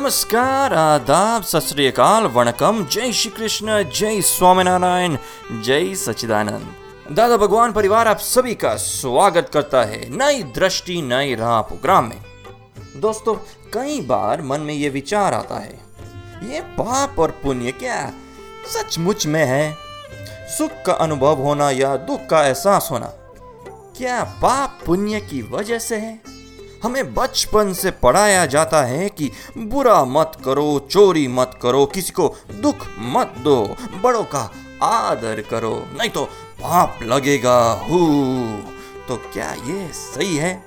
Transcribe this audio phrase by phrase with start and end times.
[0.00, 1.72] नमस्कार, आदाब, सत
[2.34, 5.16] वणकम। जय श्री कृष्ण, जय स्वामीनारायण,
[5.62, 11.60] जय सच्चिदानंद। दादा भगवान परिवार, आप सभी का स्वागत करता है नई दृष्टि, नई राह
[11.60, 12.22] प्रोग्राम में।
[12.96, 13.34] दोस्तों,
[13.74, 15.78] कई बार मन में ये विचार आता है,
[16.44, 18.00] ये पाप और पुण्य क्या
[18.68, 19.74] सचमुच में है?
[20.58, 23.12] सुख का अनुभव होना या दुख का एहसास होना,
[23.98, 26.29] क्या पाप पुण्य की वजह से है?
[26.82, 32.28] हमें बचपन से पढ़ाया जाता है कि बुरा मत करो चोरी मत करो किसी को
[32.60, 34.50] दुख मत दो बड़ों का
[34.82, 36.24] आदर करो नहीं तो
[36.60, 37.98] पाप लगेगा हु।
[39.08, 40.64] तो क्या ये सही है?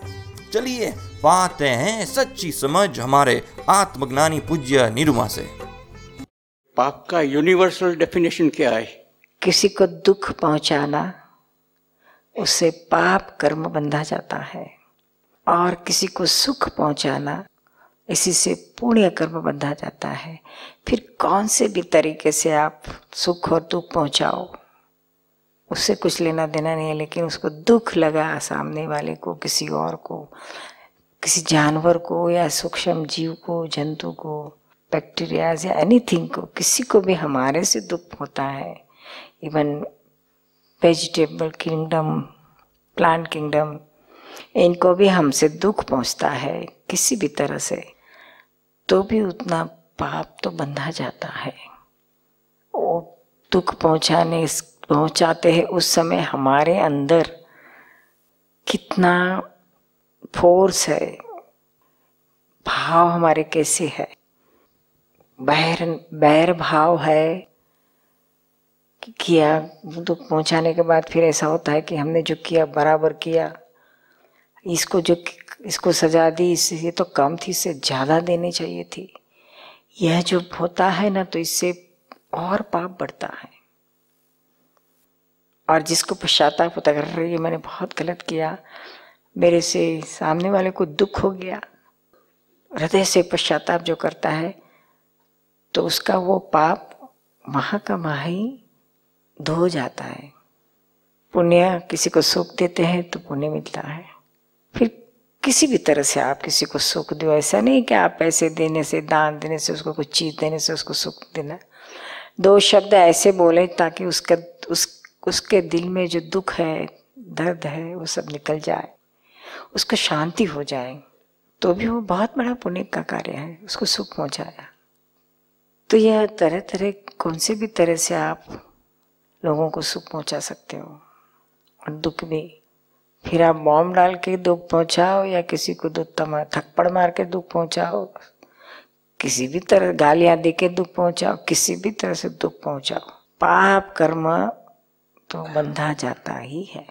[0.53, 0.91] चलिए
[1.23, 5.47] पाते हैं सच्ची समझ हमारे आत्मज्ञानी पूज्य निरुमा से।
[6.77, 8.83] पाप का यूनिवर्सल डेफिनेशन क्या है?
[9.41, 11.13] किसी को दुख पहुंचाना
[12.35, 14.82] उससे पाप कर्म बंधा जाता है।
[15.47, 17.45] और किसी को सुख पहुंचाना
[18.09, 20.39] इसी से पुण्य कर्म बंधा जाता है।
[20.87, 22.81] फिर कौन से भी तरीके से आप
[23.13, 24.55] सुख और दुख पहुंचाओ
[25.71, 29.95] उससे कुछ लेना देना नहीं है, लेकिन उसको दुख लगा सामने वाले को, किसी और
[29.95, 30.27] को,
[31.23, 34.57] किसी जानवर को या सूक्ष्म जीव को, जंतु को
[34.91, 38.85] बैक्टीरियाज या एनीथिंग को, किसी को भी हमारे से दुख होता है।
[39.43, 39.85] Even
[40.83, 42.21] vegetable kingdom
[42.97, 43.79] plant kingdom
[44.55, 47.83] इनको भी हमसे दुख पहुँचता है किसी भी तरह से
[48.89, 49.63] तो भी उतना
[49.99, 51.53] पाप तो बंधा जाता है।
[52.73, 53.17] वो
[53.51, 54.45] दुख पहुँचाने,
[54.89, 57.29] पहुंचाते हैं उस समय हमारे अंदर
[58.67, 59.41] कितना
[60.35, 61.17] फोर्स है,
[62.65, 64.07] भाव हमारे कैसे है।
[65.39, 67.35] बैर बैर भाव है
[69.03, 73.13] कि किया दुख पहुँचाने के बाद फिर ऐसा होता है कि हमने जो किया बराबर
[73.13, 73.51] किया
[74.65, 75.15] इसको जो
[75.65, 79.13] इसको सजा दी, इससे ये तो कम थी, इससे ज़्यादा देनी चाहिए थी।
[80.01, 81.71] यह जो होता है ना तो इससे
[82.33, 83.49] और पाप बढ़ता है।
[85.67, 88.57] और जिसको पश्चाताप होता कर रही है मैंने बहुत गलत किया,
[89.35, 91.61] मेरे से सामने वाले को दुख हो गया,
[92.71, 94.53] हृदय से पश्चाताप जो करता है
[95.73, 96.89] तो उसका वो पाप
[97.45, 98.63] वहाँ का वहाँ ही
[99.39, 100.31] धो जाता है।
[101.33, 104.12] पुण्य किसी को सुख देते हैं तो पुण्य मिलता है।
[104.77, 105.07] फिर
[105.43, 108.83] किसी भी तरह से आप किसी को सुख दो। ऐसा नहीं कि आप पैसे देने
[108.83, 111.59] से, दान देने से, उसको कुछ चीज़ देने से उसको सुख देना।
[112.41, 114.37] दो शब्द ऐसे बोले ताकि उसका,
[114.69, 116.87] उस, उसके दिल में जो दुख है,
[117.19, 118.89] दर्द है, वो सब निकल जाए।
[119.75, 120.99] उसको शांति हो जाए।
[121.61, 124.69] तो भी वो बहुत बड़ा पुण्य का कार्य है, उसको सुख पहुँचाया
[125.89, 128.43] तो यह तरह तरह कौन से भी तरह से आप
[129.45, 131.01] लोगों को सुख पहुँचा सकते हो।
[131.81, 132.62] और दुख भी।
[133.27, 137.25] फिर आप बॉम्ब डाल के दुख पहुंचाओ या किसी को दुख तमा, थप्पड़ मार के
[137.25, 138.05] दुख पहुंचाओ।
[139.21, 143.09] किसी भी तरह गालियाँ दे के दुख पहुंचाओ, किसी भी तरह से दुख पहुंचाओ।
[143.41, 144.47] पाप कर्म
[145.29, 146.85] तो बंधा जाता ही है।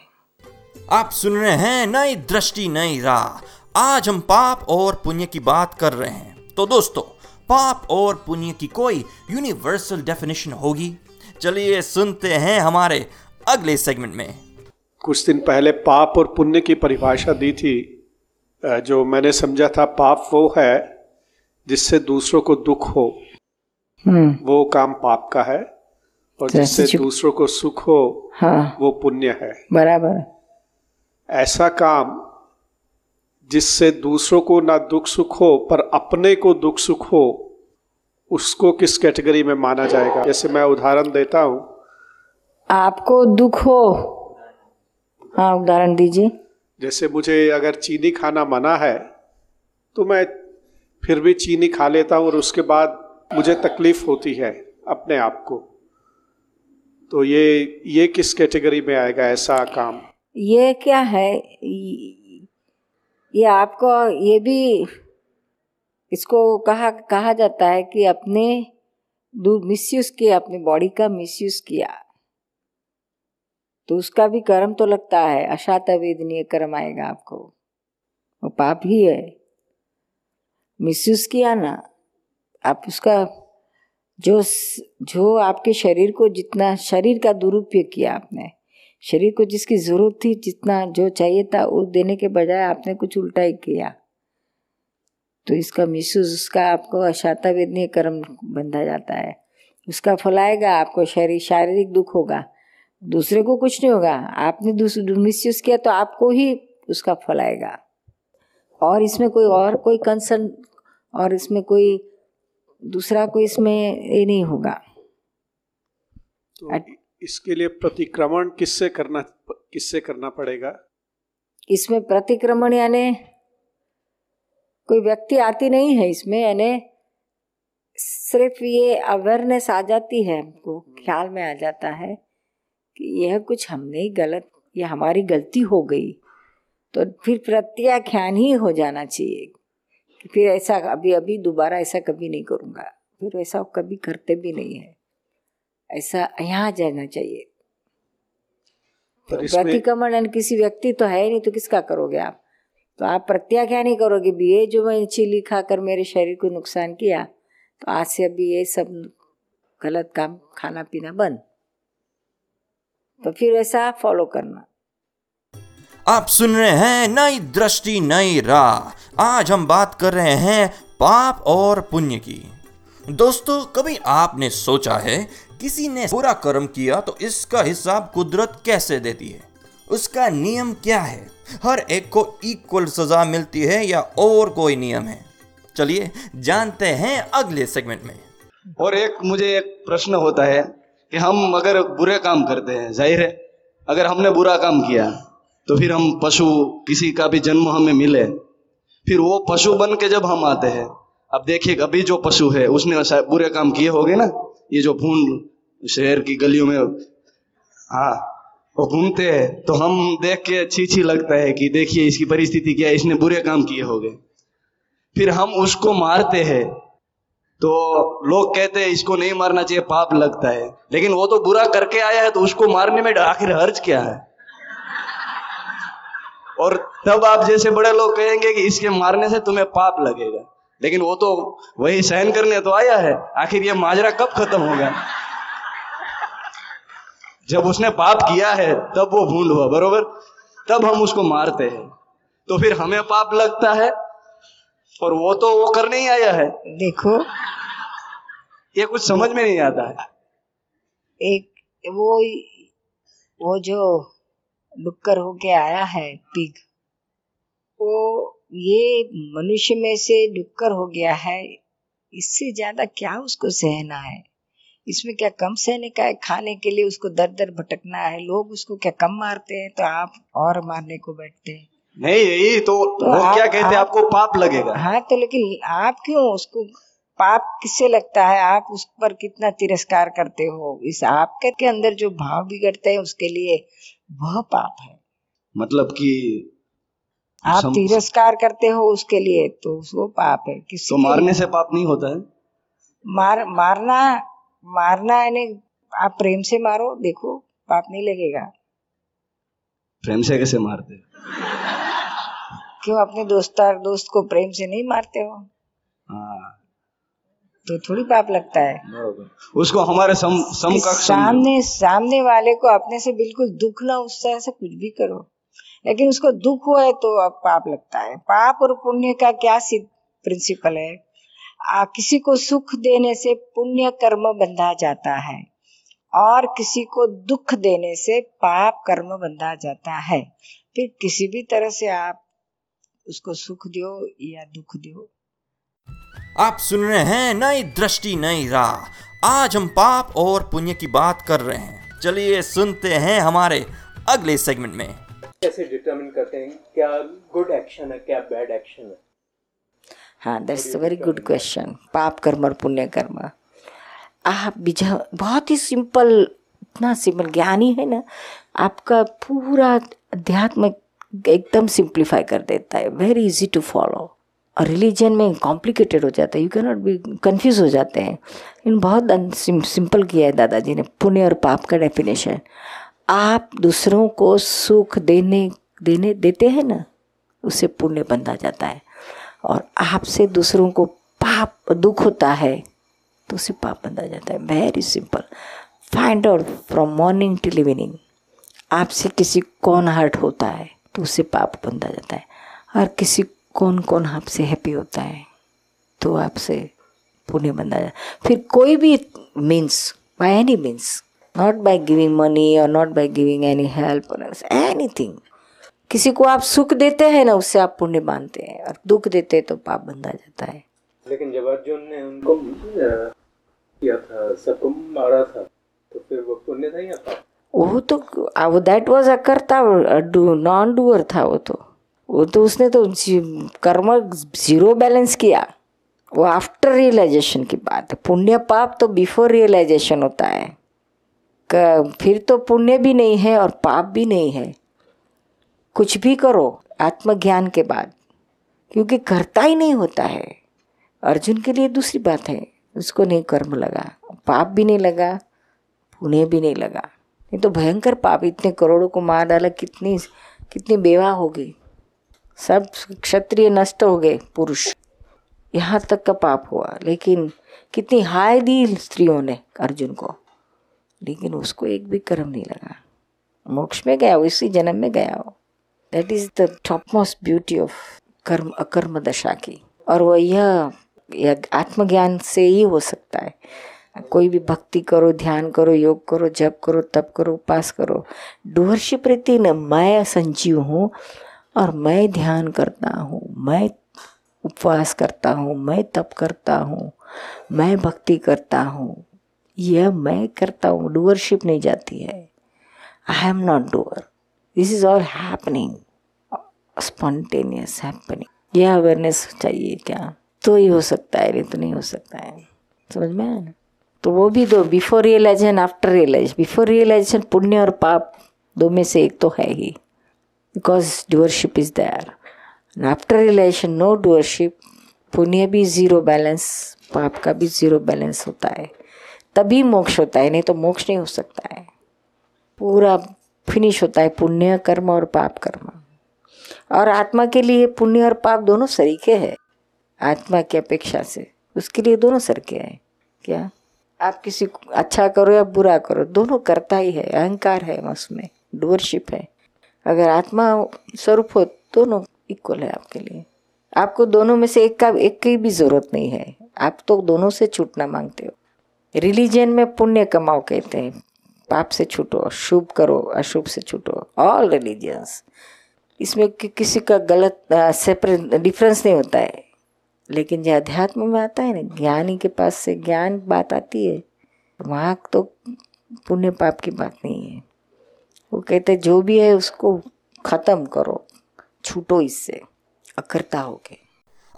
[0.90, 3.44] आप सुन रहे हैं नई दृष्टि, नई राह।
[3.80, 7.02] आज हम पाप और पुण्य की बात कर रहे हैं। तो दोस्तों,
[7.48, 10.96] पाप और पुण्य की कोई यूनिवर्सल डेफिनेशन होगी?
[11.40, 13.10] चलिए सुनते हैं हमारे
[13.48, 14.51] अगले सेगमेंट में।
[15.04, 17.98] कुछ दिन पहले पाप और पुण्य की परिभाषा दी थी।
[18.64, 21.04] जो मैंने समझा था पाप वो है
[21.68, 23.06] जिससे दूसरों को दुख हो।
[24.42, 25.60] वो काम पाप का है
[26.40, 30.22] और जिससे दूसरों को सुख हो हाँ। वो पुण्य है। बराबर।
[31.28, 32.20] ऐसा काम
[33.50, 37.24] जिससे दूसरों को ना दुख सुख हो पर अपने को दुख सुख हो
[38.30, 40.22] उसको किस कैटेगरी में माना जाएगा?
[40.22, 41.60] जैसे मैं उदाहरण देता हूँ।
[42.70, 44.18] आपको दुख हो
[45.34, 46.30] हाँ उदाहरण दीजिए।
[46.80, 48.98] जैसे मुझे अगर चीनी खाना मना है
[49.96, 50.24] तो मैं
[51.02, 52.98] फिर भी चीनी खा लेता हूँ और उसके बाद
[53.34, 54.50] मुझे तकलीफ़ होती है
[54.88, 55.56] अपने आप को।
[57.12, 60.00] तो ये ये किस कैटेगरी में आएगा ऐसा काम?
[60.36, 61.30] ये क्या है?
[63.34, 63.90] ये आपको
[64.26, 64.86] ये भी
[66.12, 68.46] इसको कहा कहा जाता है कि अपने
[69.34, 71.88] मिसयूज किया अपनी बॉडी का मिसयूज किया।
[73.92, 77.36] तो उसका भी कर्म तो लगता है। अशात वेदनीय कर्म आएगा आपको।
[78.44, 79.36] वो पाप ही है।
[80.80, 81.90] मिसयूज किया ना,
[82.64, 83.24] आप उसका
[84.20, 84.42] जो
[85.02, 88.50] जो आपके शरीर को जितना, शरीर का दुरुपयोग किया आपने,
[89.00, 93.18] शरीर को जिसकी ज़रूरत थी, जितना जो चाहिए था, वो देने के बजाय आपने कुछ
[93.18, 93.94] उल्टा ही किया।
[95.46, 99.44] तो इसका मिसयूज, उसका आपको अशाता वेदनीय कर्म बंधा जाता है।
[99.88, 102.44] उसका फलाएगा आपको, शरीर, शारीरिक दुख होगा।
[103.02, 104.72] दूसरे को कुछ नहीं होगा। आपने
[105.14, 106.54] मिसयूज किया तो आपको ही
[106.88, 107.78] उसका फल आएगा।
[108.80, 110.50] और इसमें कोई और कोई कंसर्न
[111.14, 111.98] और इसमें कोई
[112.82, 114.80] दूसरा कोई इसमें ये नहीं होगा।
[116.56, 116.78] तो
[117.22, 119.20] इसके लिए प्रतिक्रमण किससे करना
[119.50, 120.72] किससे करना पड़ेगा?
[121.70, 123.12] इसमें प्रतिक्रमण यानी
[124.88, 126.82] कोई व्यक्ति आती नहीं है इसमें यानी
[127.98, 132.16] सिर्फ़ ये अवेयरनेस आ जाती है हमको ख्याल में आ जाता है।
[132.96, 136.12] कि यह कुछ हमने ही गलत ये हमारी गलती हो गई
[136.94, 139.46] तो फिर प्रत्याख्यान ही हो जाना चाहिए।
[140.22, 142.82] कि फिर ऐसा अभी अभी दोबारा ऐसा कभी नहीं करूँगा।
[143.20, 144.94] फिर ऐसा कभी करते भी नहीं है।
[145.90, 147.48] ऐसा यहाँ जाना चाहिए।
[149.28, 152.42] तो प्रतिक्रमण किसी व्यक्ति तो है नहीं तो किसका करोगे आप?
[152.98, 156.94] तो आप प्रत्याख्यान नहीं करोगे भी ये जो मैं चिली खाकर मेरे शरीर को नुकसान
[156.94, 157.24] किया
[157.82, 158.90] तो आज से अभी ये सब
[159.80, 161.42] गलत काम खाना पीना बंद।
[163.24, 164.64] तो फिर ऐसा फॉलो करना।
[166.08, 170.68] आप सुन रहे हैं नई दृष्टि नई राह। आज हम बात कर रहे हैं
[171.00, 172.52] पाप और पुण्य की।
[173.10, 175.28] दोस्तों कभी आपने सोचा है
[175.60, 179.42] किसी ने बुरा कर्म किया तो इसका हिसाब कुदरत कैसे देती है?
[179.90, 181.30] उसका नियम क्या है?
[181.64, 185.24] हर एक को इक्वल सजा मिलती है या और कोई नियम है?
[185.76, 188.18] चलिए जानते हैं अगले सेगमेंट में।
[188.80, 190.81] और एक मुझे एक प्रश्न होता है
[191.12, 193.28] कि हम अगर बुरे काम करते हैं, ज़ाहिर है,
[193.88, 195.10] अगर हमने बुरा काम किया
[195.68, 196.44] तो फिर हम पशु
[196.88, 198.24] किसी का भी जन्म हमें मिले।
[199.06, 200.86] फिर वो पशु बन के जब हम आते हैं,
[201.30, 204.24] अब देखिए, अभी जो पशु है, उसने बुरे काम किए होंगे ना?
[204.72, 205.48] ये जो भून,
[205.82, 206.76] शहर की गलियों में
[207.90, 208.12] हाँ
[208.76, 212.74] वो घूमते हैं तो हम देख के अच्छी अच्छी लगता है कि देखिए, इसकी परिस्थिति
[212.74, 212.94] क्या है?
[212.94, 214.10] इसने बुरे काम किए होंगे।
[215.16, 216.64] फिर हम उसको मारते हैं
[217.62, 221.66] तो लोग कहते हैं, इसको नहीं मारना चाहिए, पाप लगता है। लेकिन वो तो बुरा
[221.66, 224.14] करके आया है तो उसको मारने में आखिर हर्ज क्या है?
[226.60, 226.76] और
[227.06, 230.44] तब आप जैसे बड़े लोग कहेंगे कि इसके मारने से तुम्हें पाप लगेगा।
[230.82, 234.92] लेकिन वो तो वही सहन करने तो आया है, आखिर ये माजरा कब खत्म होगा?
[237.48, 240.02] जब उसने पाप किया है, तब वो भूल हुआ, बरोबर?
[240.68, 241.88] तब हम उसको मारते हैं।
[242.48, 243.90] तो फिर हमें पाप लगता है
[245.00, 246.48] और वो तो वो करने ही आया है।
[246.78, 247.18] देखो।
[248.76, 250.06] ये कुछ समझ में नहीं आता है।
[251.20, 251.48] एक
[251.84, 252.18] वो
[253.40, 253.78] वो जो
[254.78, 256.58] डुक्कर होके आया है पिग
[257.80, 257.94] वो
[258.54, 259.02] ये
[259.34, 261.42] मनुष्य में से डुक्कर हो गया है।
[262.12, 264.22] इससे ज़्यादा क्या उसको सहना है?
[264.86, 266.14] इसमें क्या कम सहने का है?
[266.14, 269.70] खाने के लिए उसको दर दर भटकना है। लोग उसको क्या कम मारते हैं?
[269.70, 273.76] तो आप और मारने को बैठते हैं। नहीं यही तो, तो वो क्या कहते हैं
[273.76, 276.64] आपको पाप लगेगा। हाँ तो लेकिन आप क्यों उसको
[277.20, 278.40] पाप किससे लगता है?
[278.40, 280.78] आप उस पर कितना तिरस्कार करते हो?
[280.84, 283.56] इस आपके के अंदर जो भाव बिगड़ते हैं उसके लिए
[284.22, 284.98] वह पाप है।
[285.56, 286.12] मतलब कि
[287.44, 287.72] आप सम...
[287.72, 291.84] तिरस्कार करते हो उसके लिए तो वो पाप है। किसी तो मारने से पाप नहीं
[291.86, 292.18] होता है?
[293.06, 294.00] मार मारना
[294.66, 295.46] मारना यानी
[295.92, 298.50] आप प्रेम से मारो देखो पाप नहीं लगेगा।
[300.04, 300.94] प्रेम से कैसे मारते?
[302.84, 305.48] क्यों अपने दोस्तार दोस्त को प्रेम से नहीं मारते हो?
[306.10, 306.58] हाँ।
[307.68, 308.82] तो थोड़ी पाप लगता है।
[309.56, 314.28] उसको हमारे सम सम का सामने सामने वाले को अपने से बिल्कुल दुख ना उससे
[314.28, 315.32] ऐसा कुछ भी करो।
[315.86, 319.58] लेकिन उसको दुख हुआ है तो अब पाप लगता है। पाप और पुण्य का क्या
[320.24, 321.04] प्रिंसिपल है?
[321.68, 325.46] आ, किसी को सुख देने से पुण्य कर्म बंधा जाता है।
[326.14, 330.32] और किसी को दुख देने से पाप कर्म बंधा जाता है।
[330.76, 332.24] फिर किसी भी तरह से आप
[333.06, 335.10] उसको सुख दो या दुख दो
[336.40, 341.22] आप सुन रहे हैं नई दृष्टि नई राह। आज हम पाप और पुण्य की बात
[341.28, 343.66] कर रहे हैं। चलिए सुनते हैं हमारे
[344.08, 344.94] अगले सेगमेंट में।
[345.42, 346.50] कैसे डिटरमिन करते हैं?
[346.74, 346.88] क्या
[347.32, 348.98] गुड एक्शन है क्या बैड एक्शन है?
[350.20, 353.30] हाँ that's a very good question पाप कर्म और पुण्य कर्म।
[354.26, 358.02] आप बीजा बहुत ही सिंपल इतना सिंपल ज्ञानी है ना
[358.56, 359.74] आपका पूरा
[360.12, 360.68] अध्यात्म
[361.28, 364.10] एकदम सिंप्लीफाई कर देता है वेरी इजी टू फॉलो
[364.56, 368.18] और रिलीजन में कॉम्प्लिकेटेड हो जाता है you can not be confuse हो जाते हैं.
[368.66, 372.40] इन बहुत सिंपल किया है दादाजी ने, पुण्य और पाप का डेफिनेशन
[373.10, 375.50] आप दूसरों को सुख देने
[375.82, 376.84] देने, देते हैं ना
[377.44, 378.80] उसे पुण्य बंधा जाता है.
[379.44, 382.56] और आपसे दूसरों को पाप, दुख होता है
[383.28, 384.38] तो उसे पाप बंधा जाता है.
[384.40, 385.22] Very simple
[385.92, 387.94] find out from morning till evening
[388.72, 390.70] आपसे किसी कौन हर्ट होता है.
[390.94, 392.26] तो उसे पाप बंधा जाता है।
[392.76, 393.22] और किसी
[393.54, 395.24] कौन कौन आपसे हैप्पी होता है
[396.00, 396.58] तो आपसे
[397.28, 397.92] पुण्य बंधा जाए
[398.26, 398.98] फिर कोई भी
[399.38, 401.02] means by any means
[401.34, 404.12] not by giving money और not by giving any help
[404.52, 405.14] anything
[405.90, 409.36] किसी को आप सुख देते हैं ना, उससे आप पुण्य मानते हैं और दुख देते
[409.36, 410.62] हैं तो पाप बंधा जाता है।
[411.06, 415.42] लेकिन जब अर्जुन ने उनको किया था सबको मारा था
[415.92, 417.24] तो फिर वो पुण्य था या पाप?
[417.54, 417.98] वो तो
[418.60, 421.58] दैट वाज अकर्ता नॉन डूअर था वो तो।
[422.08, 422.84] वो तो उसने तो
[423.62, 425.46] कर्म ज़ीरो बैलेंस किया।
[426.12, 430.56] वो आफ्टर रियलाइजेशन की बात है। पुण्य पाप तो बिफोर रियलाइजेशन होता है।
[432.00, 434.54] फिर तो पुण्य भी नहीं है और पाप भी नहीं है।
[435.74, 437.92] कुछ भी करो, आत्मज्ञान के बाद।
[438.70, 440.36] क्योंकि करता ही नहीं होता है।
[441.02, 443.84] अर्जुन के लिए दूसरी बात है। उसको नहीं कर्म लगा।
[444.26, 445.12] पाप भी नहीं लगा,
[446.00, 446.82] पुण्य भी नहीं लगा।
[447.32, 449.98] ये तो भयंकर पाप, इतने करोड़ों को मार डाला, कितनी
[450.52, 451.54] कितनी बेवा हो गई।
[452.36, 452.66] सब
[453.00, 454.76] क्षत्रिय नष्ट हो गए, पुरुष।
[455.54, 457.32] यहाँ तक का पाप हुआ, लेकिन
[457.74, 460.14] कितनी हाय दी स्त्रियों ने अर्जुन को।
[461.02, 462.76] लेकिन उसको एक भी कर्म नहीं लगा।
[463.50, 465.36] मोक्ष में गया हो, इसी जन्म में गया हो।
[465.92, 467.72] That is the top most beauty of
[468.26, 470.72] कर्म अकर्म दशा की। और वो यह
[471.14, 473.34] यह आत्मज्ञान से ही हो सकता है।
[473.96, 478.04] कोई भी भक्ति करो, ध्यान करो, योग करो, जप करो, तप करो, उपास करो।
[478.46, 480.90] डूहर्शिप रहती न, मैं संजीव हूँ
[481.56, 483.68] और मैं ध्यान करता हूँ, मैं
[484.44, 486.90] उपवास करता हूँ, मैं तप करता हूँ,
[487.52, 489.04] मैं भक्ति करता हूँ,
[489.58, 492.20] यह मैं करता हूँ डूअरशिप नहीं जाती है।
[493.08, 494.02] I am not doer
[494.56, 495.76] this is all happening
[496.76, 500.14] spontaneous happening यह अवेयरनेस चाहिए क्या?
[500.44, 502.48] तो ही हो सकता है, नहीं तो नहीं हो सकता है।
[502.90, 503.52] समझ में आया ना?
[504.02, 508.12] तो वो भी दो before realization after realize before realization पुण्य और पाप
[508.58, 509.76] दो में से एक तो है ही।
[510.54, 512.12] Because doership is there
[512.86, 514.56] after realization no doership
[515.12, 518.70] पुण्य भी ज़ीरो बैलेंस पाप का भी ज़ीरो बैलेंस होता है।
[519.36, 521.66] तभी मोक्ष होता है, नहीं तो मोक्ष नहीं हो सकता है।
[522.58, 522.96] पूरा
[523.50, 525.68] फिनिश होता है, पुण्य, कर्म और पाप कर्म।
[526.76, 529.36] और आत्मा के लिए पुण्य और पाप दोनों सरीके हैं।
[530.02, 532.80] आत्मा की अपेक्षा से। उसके लिए दोनों सरके हैं।
[533.24, 533.50] क्या?
[534.02, 538.28] आप किसी को अच्छा करो या बुरा करो दोनों करता ही है अहंकार है उसमें
[538.54, 539.26] डोरशिप है।
[539.86, 540.46] अगर आत्मा
[540.96, 541.44] स्वरूप हो
[541.74, 543.24] दोनों इक्वल है आपके लिए।
[543.76, 547.30] आपको दोनों में से एक का एक की भी ज़रूरत नहीं है। आप तो दोनों
[547.30, 548.32] से छूटना मांगते हो।
[548.94, 551.02] रिलीजन में पुण्य कमाओ कहते हैं।
[551.48, 555.22] पाप से छूटो शुभ करो अशुभ से छूटो। ऑल रिलीजियंस
[556.00, 559.44] इसमें कि, किसी का गलत सेपरेट डिफरेंस नहीं होता है।
[560.12, 564.02] लेकिन जो अध्यात्म में आता है ना, ज्ञानी के पास से ज्ञान बात आती है,
[564.60, 565.22] वहाँ तो
[566.08, 567.42] पुण्य पाप की बात नहीं है।
[568.32, 569.80] वो कहते जो भी है उसको
[570.26, 571.06] खत्म करो,
[571.64, 572.40] छूटो इससे,
[572.98, 573.76] अकर्ता होके।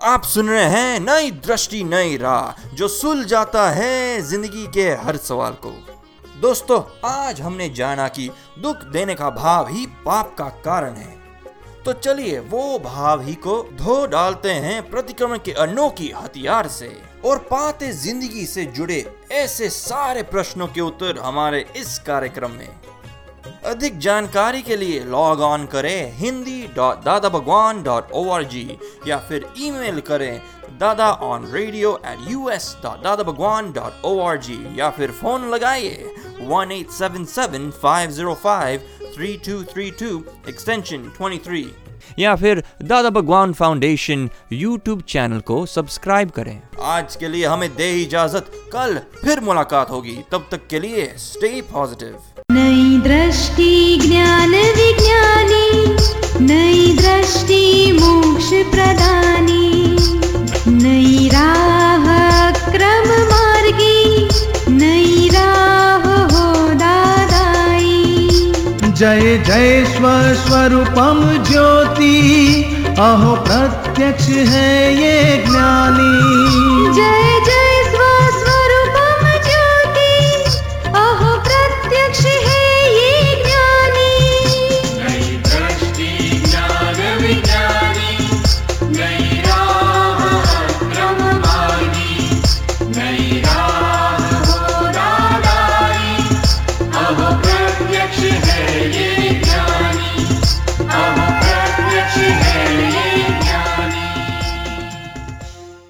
[0.00, 5.16] आप सुन रहे हैं नई दृष्टि, नई राह, जो सुल जाता है ज़िंदगी के हर
[5.16, 5.70] सवाल को।
[6.40, 11.23] दोस्तों, आज हमने जाना कि दुख देने का भाव ही पाप का कारण है।
[11.84, 16.90] तो चलिए वो भाव ही को धो डालते हैं प्रतिक्रमण के अनोखी हथियार से।
[17.24, 22.68] और पाते ज़िंदगी से जुड़े ऐसे सारे प्रश्नों के उत्तर हमारे इस कार्यक्रम में।
[23.66, 28.78] अधिक जानकारी के लिए लॉग ऑन करें Hindi dot Dada Bhagwan dot O R G
[29.08, 30.40] या फिर ईमेल करें
[30.78, 35.10] Dada on radio at U S dot Dada Bhagwan dot O R G या फिर
[35.20, 40.18] फ़ोन लगाइए one eight seven seven five zero five three two three two
[40.48, 41.66] extension twenty three
[42.18, 47.90] या फिर Dada Bhagwan foundation YouTube channel को subscribe करें। आज के लिए हमें दे
[48.02, 52.18] इजाज़त। कल फिर मुलाकात होगी। तब तक के लिए स्टे पॉजिटिव
[52.52, 55.68] नई दृष्टि ज्ञान विज्ञानी।
[56.46, 59.23] नई दृष्टि मोक्ष प्रदानी।
[69.04, 72.16] जय जय स्वस्वरूपम ज्योति।
[72.98, 76.14] अहो प्रत्यक्ष है ये ज्ञानी।
[76.94, 77.23] जय